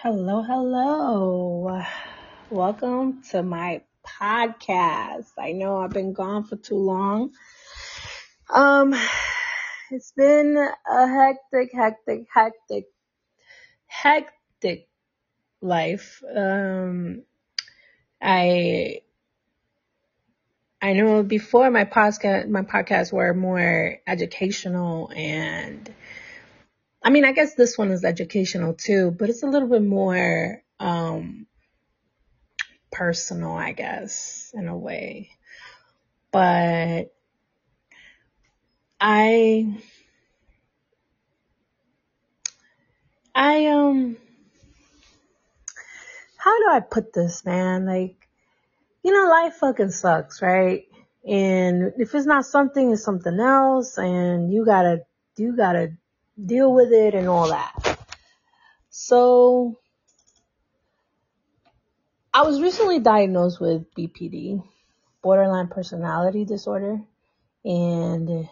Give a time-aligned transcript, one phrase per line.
[0.00, 1.82] Hello, hello.
[2.50, 5.26] Welcome to my podcast.
[5.36, 7.32] I know I've been gone for too long.
[8.48, 8.94] Um,
[9.90, 12.84] it's been a hectic, hectic, hectic,
[13.88, 14.88] hectic
[15.60, 16.22] life.
[16.32, 17.24] Um,
[18.22, 19.00] I,
[20.80, 25.92] I know before my podcast, my podcasts were more educational and
[27.02, 30.62] I mean, I guess this one is educational too, but it's a little bit more
[30.80, 31.46] um,
[32.90, 35.30] personal, I guess, in a way.
[36.32, 37.14] But
[39.00, 39.80] I,
[43.34, 44.16] I um,
[46.36, 47.86] how do I put this, man?
[47.86, 48.16] Like,
[49.04, 50.84] you know, life fucking sucks, right?
[51.26, 55.02] And if it's not something, it's something else, and you gotta,
[55.36, 55.92] you gotta
[56.44, 57.98] deal with it and all that.
[58.90, 59.78] So,
[62.32, 64.62] I was recently diagnosed with BPD,
[65.22, 67.00] borderline personality disorder,
[67.64, 68.48] and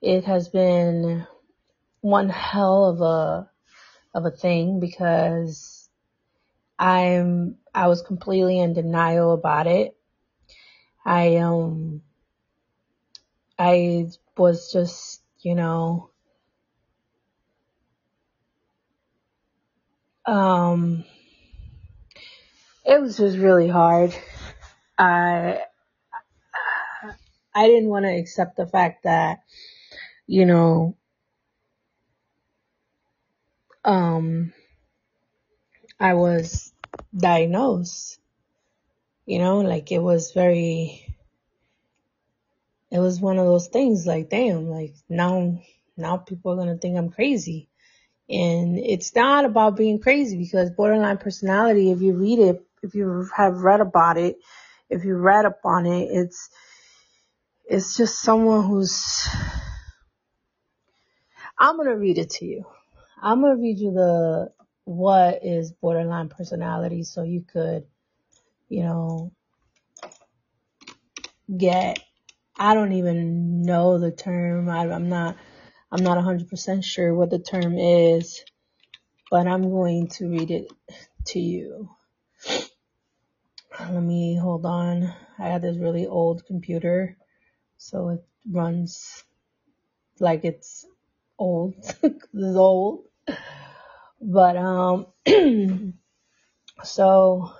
[0.00, 1.26] it has been
[2.00, 3.50] one hell of a
[4.14, 5.88] of a thing because
[6.78, 9.96] I'm I was completely in denial about it.
[11.04, 12.02] I um
[13.58, 14.06] I
[14.36, 16.09] was just, you know,
[20.30, 21.04] Um,
[22.84, 24.14] it was just really hard.
[24.96, 25.62] I
[27.52, 29.40] I didn't want to accept the fact that,
[30.28, 30.96] you know,
[33.84, 34.52] um,
[35.98, 36.72] I was
[37.16, 38.20] diagnosed.
[39.26, 41.12] You know, like it was very,
[42.92, 45.60] it was one of those things like, damn, like now,
[45.96, 47.69] now people are going to think I'm crazy.
[48.30, 53.28] And it's not about being crazy because borderline personality, if you read it, if you
[53.36, 54.36] have read about it,
[54.88, 56.48] if you read up on it, it's,
[57.64, 59.28] it's just someone who's,
[61.58, 62.66] I'm going to read it to you.
[63.20, 64.52] I'm going to read you the,
[64.84, 67.84] what is borderline personality so you could,
[68.68, 69.32] you know,
[71.54, 71.98] get,
[72.56, 74.68] I don't even know the term.
[74.68, 75.36] I, I'm not,
[75.92, 78.44] I'm not 100% sure what the term is,
[79.30, 80.72] but I'm going to read it
[81.26, 81.90] to you.
[83.78, 85.12] Let me hold on.
[85.38, 87.16] I have this really old computer,
[87.78, 89.24] so it runs
[90.20, 90.86] like it's
[91.38, 91.74] old.
[92.02, 93.06] it's old.
[94.20, 95.06] But um
[96.84, 97.52] so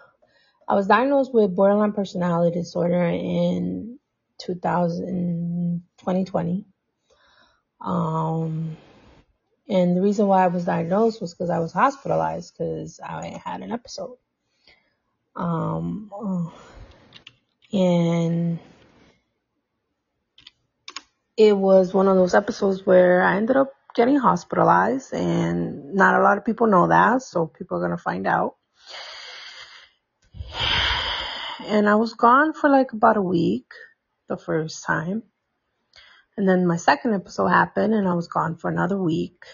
[0.69, 3.99] I was diagnosed with borderline personality disorder in
[4.39, 6.65] 2000 2020.
[7.81, 8.77] Um,
[9.69, 13.63] and the reason why I was diagnosed was because I was hospitalized because I had
[13.63, 14.17] an episode.
[15.37, 16.53] Um,
[17.73, 18.59] and
[21.37, 26.23] it was one of those episodes where I ended up getting hospitalized, and not a
[26.23, 28.57] lot of people know that, so people are gonna find out.
[31.63, 33.71] And I was gone for like about a week
[34.29, 35.23] the first time.
[36.41, 39.45] And then my second episode happened and I was gone for another week.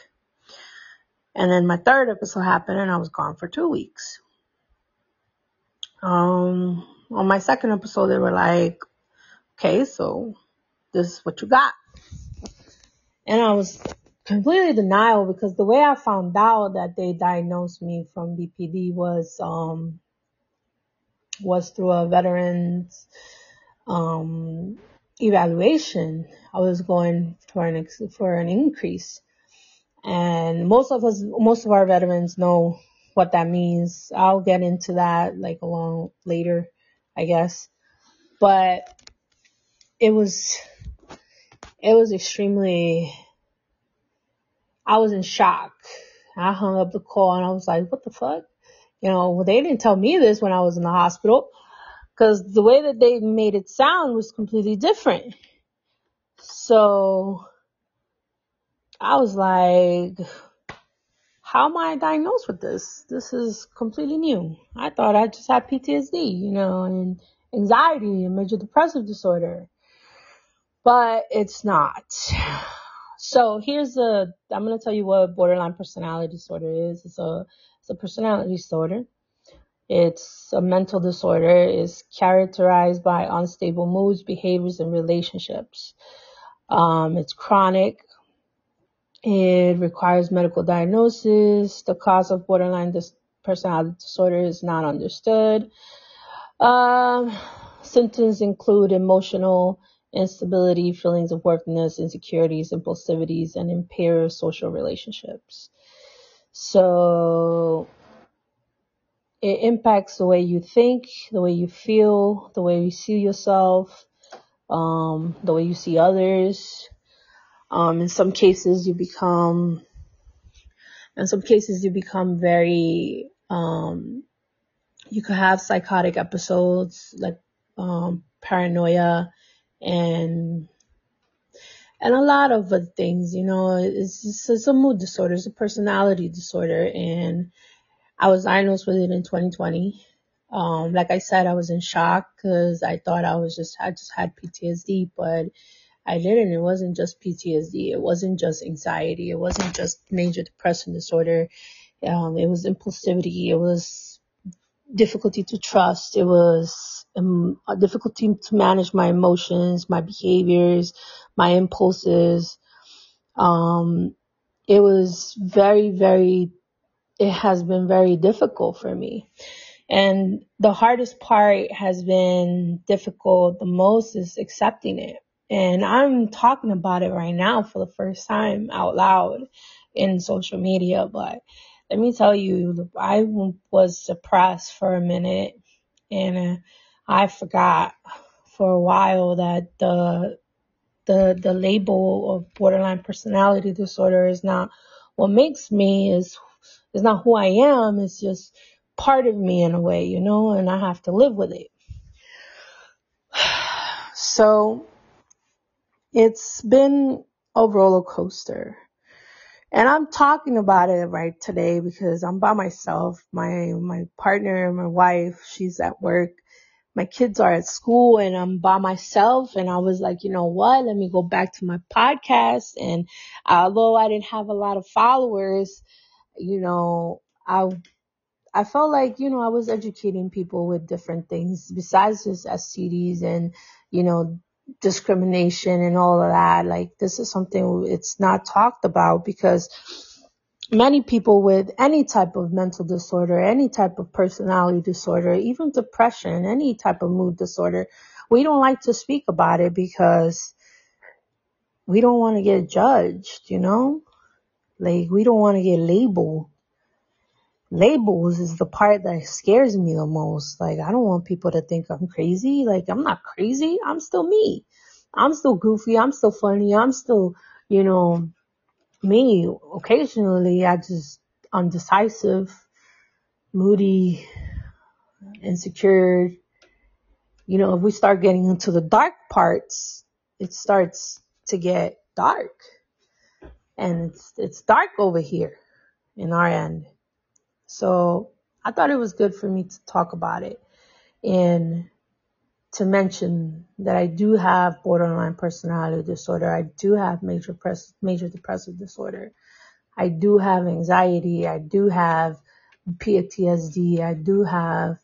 [1.34, 4.20] And then my third episode happened and I was gone for two weeks.
[6.00, 8.78] Um, on my second episode, they were like,
[9.58, 10.34] okay, so
[10.92, 11.74] this is what you got.
[13.26, 13.82] And I was
[14.24, 19.40] completely denial because the way I found out that they diagnosed me from BPD was,
[19.42, 19.98] um,
[21.42, 23.08] was through a veterans,
[23.88, 24.78] um,
[25.20, 29.20] evaluation, I was going for an ex- for an increase,
[30.04, 32.78] and most of us, most of our veterans know
[33.14, 34.12] what that means.
[34.14, 36.68] I'll get into that like along later,
[37.16, 37.68] I guess,
[38.40, 38.82] but
[39.98, 40.56] it was
[41.82, 43.12] it was extremely.
[44.88, 45.72] I was in shock.
[46.36, 48.44] I hung up the call and I was like, "What the fuck?"
[49.00, 51.50] You know, well, they didn't tell me this when I was in the hospital
[52.16, 55.34] because the way that they made it sound was completely different.
[56.38, 57.44] So
[58.98, 60.16] I was like,
[61.42, 63.04] how am I diagnosed with this?
[63.10, 64.56] This is completely new.
[64.74, 67.20] I thought I just had PTSD, you know, and
[67.54, 69.68] anxiety and major depressive disorder.
[70.84, 72.04] But it's not.
[73.18, 77.04] So here's a, I'm going to tell you what borderline personality disorder is.
[77.04, 77.44] It's a,
[77.80, 79.04] it's a personality disorder
[79.88, 85.94] it's a mental disorder is characterized by unstable moods, behaviors, and relationships.
[86.70, 88.00] Um, it's chronic
[89.22, 91.82] It requires medical diagnosis.
[91.82, 95.70] The cause of borderline dis- personality disorder is not understood.
[96.60, 97.32] Um,
[97.82, 99.80] symptoms include emotional
[100.14, 105.70] instability, feelings of worthiness, insecurities, impulsivities, and impaired social relationships.
[106.52, 107.88] So
[109.46, 114.04] it impacts the way you think, the way you feel, the way you see yourself,
[114.68, 116.88] um, the way you see others.
[117.70, 119.84] Um, in some cases, you become,
[121.16, 124.24] in some cases, you become very, um,
[125.10, 127.38] you could have psychotic episodes like
[127.78, 129.30] um, paranoia
[129.80, 130.68] and
[132.00, 133.34] and a lot of other things.
[133.34, 137.52] You know, it's, it's, it's a mood disorder, it's a personality disorder, and
[138.18, 140.00] I was diagnosed with it in 2020.
[140.50, 143.90] Um, like I said, I was in shock because I thought I was just I
[143.90, 145.46] just had PTSD, but
[146.06, 146.52] I didn't.
[146.52, 147.92] It wasn't just PTSD.
[147.92, 149.30] It wasn't just anxiety.
[149.30, 151.48] It wasn't just major depression disorder.
[152.06, 153.48] Um, it was impulsivity.
[153.48, 154.20] It was
[154.94, 156.16] difficulty to trust.
[156.16, 160.92] It was um, a difficulty to manage my emotions, my behaviors,
[161.36, 162.56] my impulses.
[163.36, 164.14] Um,
[164.68, 166.50] it was very, very,
[167.18, 169.28] it has been very difficult for me.
[169.88, 175.16] And the hardest part has been difficult the most is accepting it.
[175.48, 179.42] And I'm talking about it right now for the first time out loud
[179.94, 181.06] in social media.
[181.06, 181.38] But
[181.88, 183.24] let me tell you, I
[183.70, 185.54] was suppressed for a minute
[186.10, 186.62] and
[187.06, 187.94] I forgot
[188.56, 190.38] for a while that the
[191.06, 194.70] the the label of borderline personality disorder is not
[195.14, 196.36] what makes me is
[196.94, 197.98] is not who I am.
[197.98, 198.56] It's just
[198.96, 201.68] part of me in a way, you know, and I have to live with it.
[204.18, 204.86] So
[206.14, 207.22] it's been
[207.54, 208.78] a roller coaster.
[209.70, 213.22] And I'm talking about it right today because I'm by myself.
[213.32, 216.30] My my partner, my wife, she's at work.
[216.94, 220.46] My kids are at school and I'm by myself and I was like, you know
[220.46, 220.86] what?
[220.86, 223.06] Let me go back to my podcast and
[223.44, 225.82] although I didn't have a lot of followers,
[226.38, 227.68] you know, I
[228.52, 233.22] I felt like, you know, I was educating people with different things besides just STDs
[233.22, 233.54] and,
[233.90, 234.40] you know,
[234.80, 236.66] discrimination and all of that.
[236.66, 239.68] Like this is something it's not talked about because
[240.72, 246.46] many people with any type of mental disorder, any type of personality disorder, even depression,
[246.46, 247.86] any type of mood disorder,
[248.30, 250.54] we don't like to speak about it because
[251.86, 254.02] we don't want to get judged, you know?
[254.78, 256.50] Like we don't want to get labeled
[257.70, 260.60] labels is the part that scares me the most.
[260.60, 262.64] Like, I don't want people to think I'm crazy.
[262.64, 263.78] Like, I'm not crazy.
[263.84, 264.64] I'm still me.
[265.14, 265.98] I'm still goofy.
[265.98, 266.74] I'm still funny.
[266.74, 267.34] I'm still,
[267.68, 268.28] you know,
[269.02, 269.48] me.
[269.74, 271.20] Occasionally, I just
[271.52, 272.54] undecisive,
[273.52, 274.26] moody,
[275.42, 276.30] insecure.
[277.46, 280.04] You know, if we start getting into the dark parts,
[280.38, 282.60] it starts to get dark.
[283.78, 285.58] And it's, it's dark over here
[286.16, 286.86] in our end.
[287.66, 288.30] So
[288.64, 290.60] I thought it was good for me to talk about it
[291.22, 291.88] and
[292.72, 296.54] to mention that I do have borderline personality disorder.
[296.54, 299.32] I do have major press, major depressive disorder.
[299.96, 301.46] I do have anxiety.
[301.46, 302.36] I do have
[302.88, 304.00] PTSD.
[304.00, 304.98] I do have,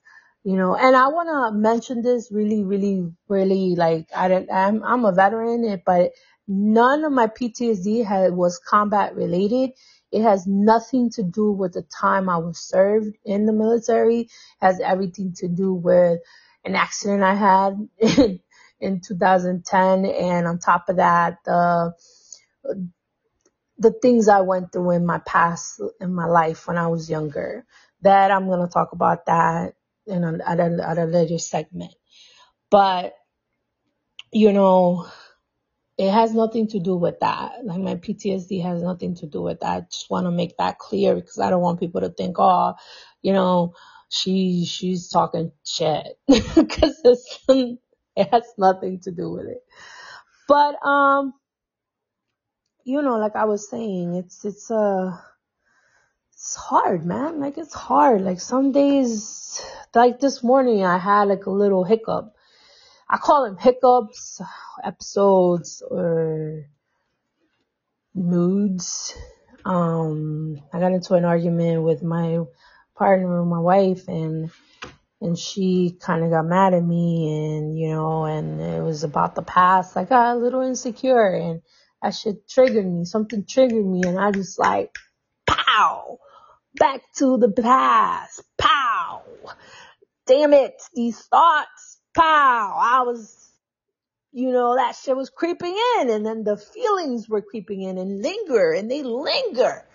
[0.45, 5.05] you know, and I want to mention this really, really, really like I I'm, I'm
[5.05, 6.13] a veteran, but
[6.49, 9.73] none of my PTSD had, was combat related.
[10.11, 14.21] It has nothing to do with the time I was served in the military.
[14.21, 14.31] It
[14.61, 16.21] has everything to do with
[16.65, 18.41] an accident I had in,
[18.81, 20.05] in 2010.
[20.05, 21.95] And on top of that, the,
[23.79, 27.65] the things I went through in my past, in my life when I was younger.
[28.03, 29.75] That I'm to talk about that
[30.07, 31.95] in a, at a, at a later segment.
[32.69, 33.15] But,
[34.33, 35.07] you know,
[35.99, 37.65] it has nothing to do with that.
[37.65, 39.71] Like my PTSD has nothing to do with that.
[39.71, 42.75] I just want to make that clear because I don't want people to think, oh,
[43.21, 43.75] you know,
[44.09, 47.01] she she's talking shit because
[47.47, 47.79] it
[48.31, 49.63] has nothing to do with it.
[50.49, 51.35] But um,
[52.85, 55.17] you know, like I was saying, it's it's uh
[56.33, 57.39] it's hard, man.
[57.39, 58.23] Like it's hard.
[58.23, 59.63] Like some days,
[59.95, 62.35] like this morning, I had like a little hiccup
[63.09, 64.41] I call them hiccups,
[64.83, 66.67] episodes, or
[68.15, 69.15] moods.
[69.65, 72.41] Um, I got into an argument with my
[72.97, 74.51] partner, my wife, and
[75.21, 79.35] and she kind of got mad at me, and you know, and it was about
[79.35, 79.97] the past.
[79.97, 81.63] I got a little insecure, and
[82.03, 83.05] that shit triggered me.
[83.05, 84.97] Something triggered me and I just like,
[85.47, 86.19] pow,
[86.75, 89.23] back to the past, pow.
[90.27, 92.77] Damn it, these thoughts, pow.
[92.79, 93.51] I was,
[94.33, 98.23] you know, that shit was creeping in and then the feelings were creeping in and
[98.23, 99.87] linger and they linger.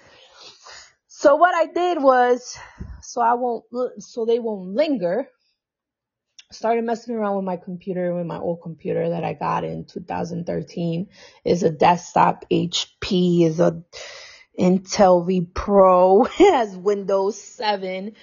[1.08, 2.58] So what I did was,
[3.02, 3.66] so I won't,
[4.00, 5.28] so they won't linger
[6.52, 11.08] started messing around with my computer with my old computer that I got in 2013
[11.44, 13.84] is a desktop HP is a
[14.58, 18.14] Intel vPro it has Windows 7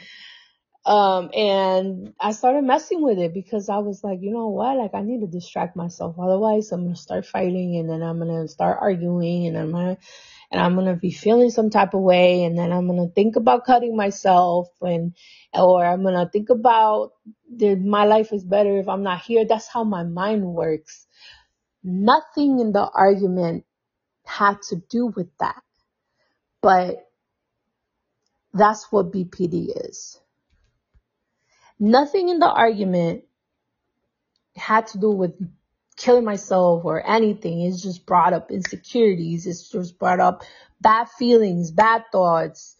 [0.87, 4.95] um and I started messing with it because I was like you know what like
[4.95, 8.43] I need to distract myself otherwise I'm going to start fighting and then I'm going
[8.43, 10.03] to start arguing and I'm going to
[10.51, 13.13] and I'm going to be feeling some type of way and then I'm going to
[13.13, 15.15] think about cutting myself and
[15.53, 17.13] or I'm going to think about
[17.57, 19.45] that my life is better if I'm not here.
[19.45, 21.07] That's how my mind works.
[21.83, 23.65] Nothing in the argument
[24.25, 25.61] had to do with that.
[26.63, 27.05] But
[28.53, 30.21] that's what BPD is.
[31.79, 33.25] Nothing in the argument
[34.57, 35.33] had to do with
[35.97, 37.63] killing myself or anything.
[37.63, 39.47] It's just brought up insecurities.
[39.47, 40.43] It's just brought up
[40.81, 42.77] bad feelings, bad thoughts,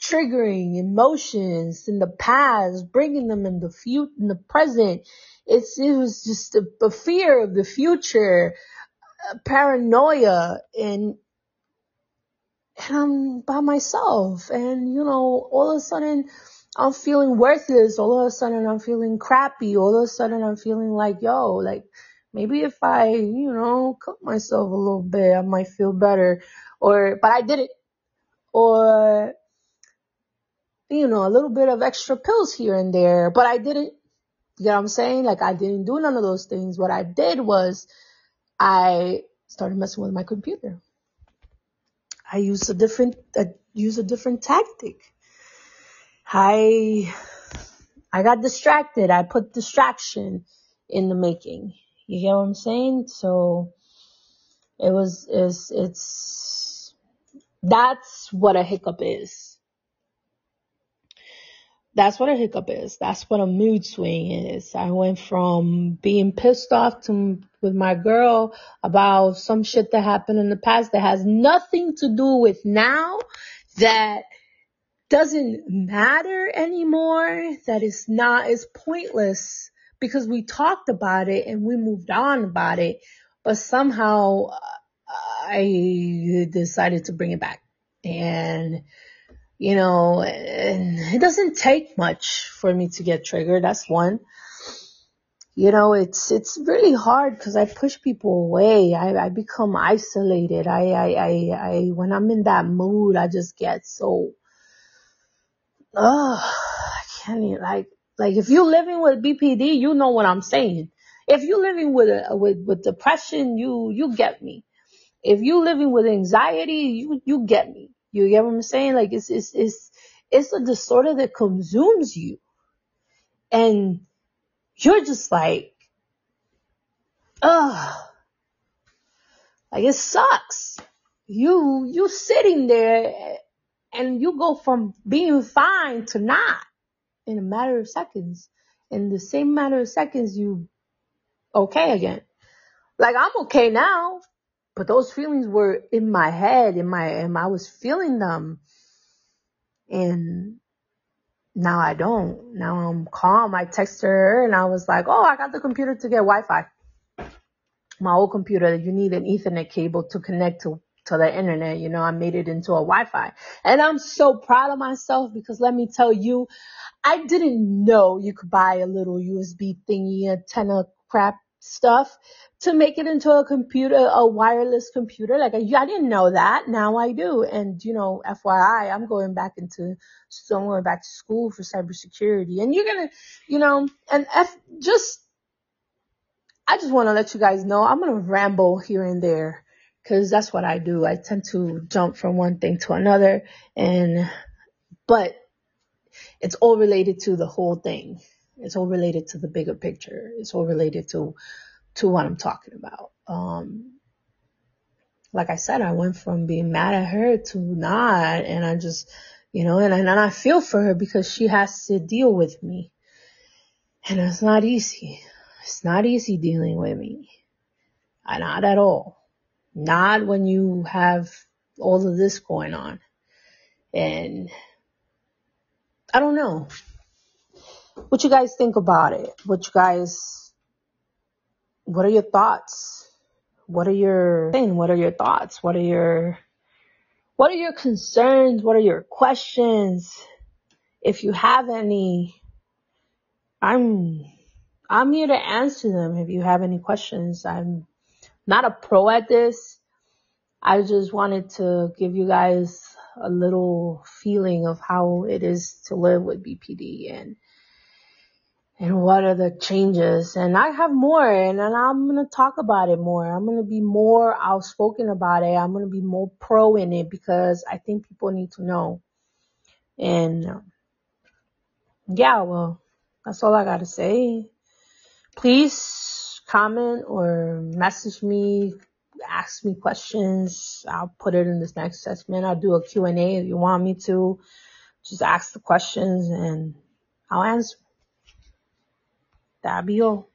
[0.00, 5.02] triggering emotions in the past, bringing them in the future, in the present.
[5.46, 8.54] It's, it was just a, a fear of the future,
[9.30, 11.16] uh, paranoia, and,
[12.88, 14.50] and I'm by myself.
[14.50, 16.28] And, you know, all of a sudden,
[16.76, 17.98] I'm feeling worthless.
[17.98, 19.76] All of a sudden, I'm feeling crappy.
[19.76, 21.84] All of a sudden, I'm feeling like, yo, like,
[22.34, 26.42] maybe if I, you know, cut myself a little bit, I might feel better.
[26.80, 27.70] Or, but I did it.
[28.52, 29.32] Or,
[30.90, 33.92] you know, a little bit of extra pills here and there, but I didn't,
[34.58, 35.24] you know what I'm saying?
[35.24, 36.78] Like I didn't do none of those things.
[36.78, 37.86] What I did was
[38.58, 40.80] I started messing with my computer.
[42.30, 45.12] I used a different, I used a different tactic.
[46.26, 47.14] I,
[48.12, 49.10] I got distracted.
[49.10, 50.44] I put distraction
[50.88, 51.74] in the making.
[52.06, 53.08] You get what I'm saying?
[53.08, 53.72] So
[54.78, 56.94] it was, it's, it's,
[57.62, 59.58] that's what a hiccup is.
[61.94, 62.98] That's what a hiccup is.
[62.98, 64.74] That's what a mood swing is.
[64.74, 70.38] I went from being pissed off to, with my girl about some shit that happened
[70.38, 73.18] in the past that has nothing to do with now
[73.78, 74.24] that
[75.08, 79.70] doesn't matter anymore, that is not, is pointless
[80.00, 83.00] because we talked about it and we moved on about it,
[83.44, 84.58] but somehow uh,
[85.48, 87.62] I decided to bring it back.
[88.04, 88.82] And,
[89.58, 93.64] you know, and it doesn't take much for me to get triggered.
[93.64, 94.20] That's one.
[95.54, 98.92] You know, it's, it's really hard because I push people away.
[98.92, 100.66] I, I become isolated.
[100.66, 104.32] I, I, I, I, when I'm in that mood, I just get so,
[105.96, 107.88] oh, I can't even, like,
[108.18, 110.90] like if you're living with BPD, you know what I'm saying.
[111.28, 114.64] If you're living with a, with with depression, you you get me.
[115.22, 117.90] If you're living with anxiety, you you get me.
[118.12, 118.94] You get what I'm saying?
[118.94, 119.90] Like it's it's it's
[120.30, 122.38] it's a disorder that consumes you,
[123.50, 124.00] and
[124.76, 125.74] you're just like,
[127.42, 127.94] ugh,
[129.72, 130.78] like it sucks.
[131.26, 133.38] You you sitting there,
[133.96, 136.58] and you go from being fine to not
[137.26, 138.48] in a matter of seconds.
[138.90, 140.68] In the same matter of seconds, you
[141.54, 142.20] okay again.
[142.98, 144.20] Like I'm okay now,
[144.74, 148.60] but those feelings were in my head, in my, and I was feeling them.
[149.88, 150.56] And
[151.54, 152.54] now I don't.
[152.54, 153.54] Now I'm calm.
[153.54, 156.66] I texted her and I was like, oh, I got the computer to get Wi-Fi.
[157.98, 161.78] My old computer, you need an ethernet cable to connect to to the internet.
[161.78, 163.32] You know, I made it into a Wi-Fi
[163.64, 166.46] and I'm so proud of myself because let me tell you,
[167.04, 172.16] I didn't know you could buy a little USB thingy antenna crap stuff
[172.60, 175.38] to make it into a computer, a wireless computer.
[175.38, 176.68] Like I, I didn't know that.
[176.68, 177.42] Now I do.
[177.42, 179.96] And you know, FYI, I'm going back into,
[180.50, 182.62] I'm going back to school for cybersecurity.
[182.62, 183.10] And you're gonna,
[183.48, 185.20] you know, and F, just,
[186.68, 189.64] I just want to let you guys know I'm gonna ramble here and there
[190.06, 191.04] because that's what I do.
[191.04, 193.42] I tend to jump from one thing to another,
[193.74, 194.30] and
[195.08, 195.34] but
[196.40, 198.20] it's all related to the whole thing.
[198.56, 200.30] It's all related to the bigger picture.
[200.38, 201.34] It's all related to
[201.96, 203.10] to what I'm talking about.
[203.26, 203.98] Um,
[205.32, 209.10] like I said, I went from being mad at her to not, and I just,
[209.52, 212.92] you know, and, and I feel for her because she has to deal with me,
[214.08, 215.20] and it's not easy.
[215.64, 217.28] It's not easy dealing with me,
[218.24, 219.15] not at all.
[219.78, 221.28] Not when you have
[221.78, 222.98] all of this going on.
[223.92, 224.48] And
[226.14, 226.68] I don't know
[228.08, 229.30] what you guys think about it.
[229.44, 230.50] What you guys,
[231.84, 233.06] what are your thoughts?
[233.66, 235.62] What are your, what are your thoughts?
[235.62, 236.38] What are your,
[237.36, 238.62] what are your concerns?
[238.62, 240.16] What are your questions?
[241.02, 242.40] If you have any,
[243.60, 244.24] I'm,
[244.88, 246.16] I'm here to answer them.
[246.16, 247.86] If you have any questions, I'm
[248.46, 249.78] not a pro at this.
[250.62, 252.80] I just wanted to give you guys
[253.20, 257.36] a little feeling of how it is to live with BPD and
[258.78, 260.36] and what are the changes.
[260.36, 263.26] And I have more and, and I'm going to talk about it more.
[263.26, 265.54] I'm going to be more outspoken about it.
[265.54, 269.00] I'm going to be more pro in it because I think people need to know.
[269.98, 270.72] And um,
[272.06, 272.82] yeah, well,
[273.24, 274.46] that's all I got to say.
[275.36, 278.74] Please comment or message me,
[279.28, 280.84] ask me questions.
[280.88, 282.44] I'll put it in this next segment.
[282.44, 284.38] I'll do a Q&A if you want me to.
[285.04, 286.74] Just ask the questions and
[287.30, 287.76] I'll answer.
[289.62, 290.30] That'll be all.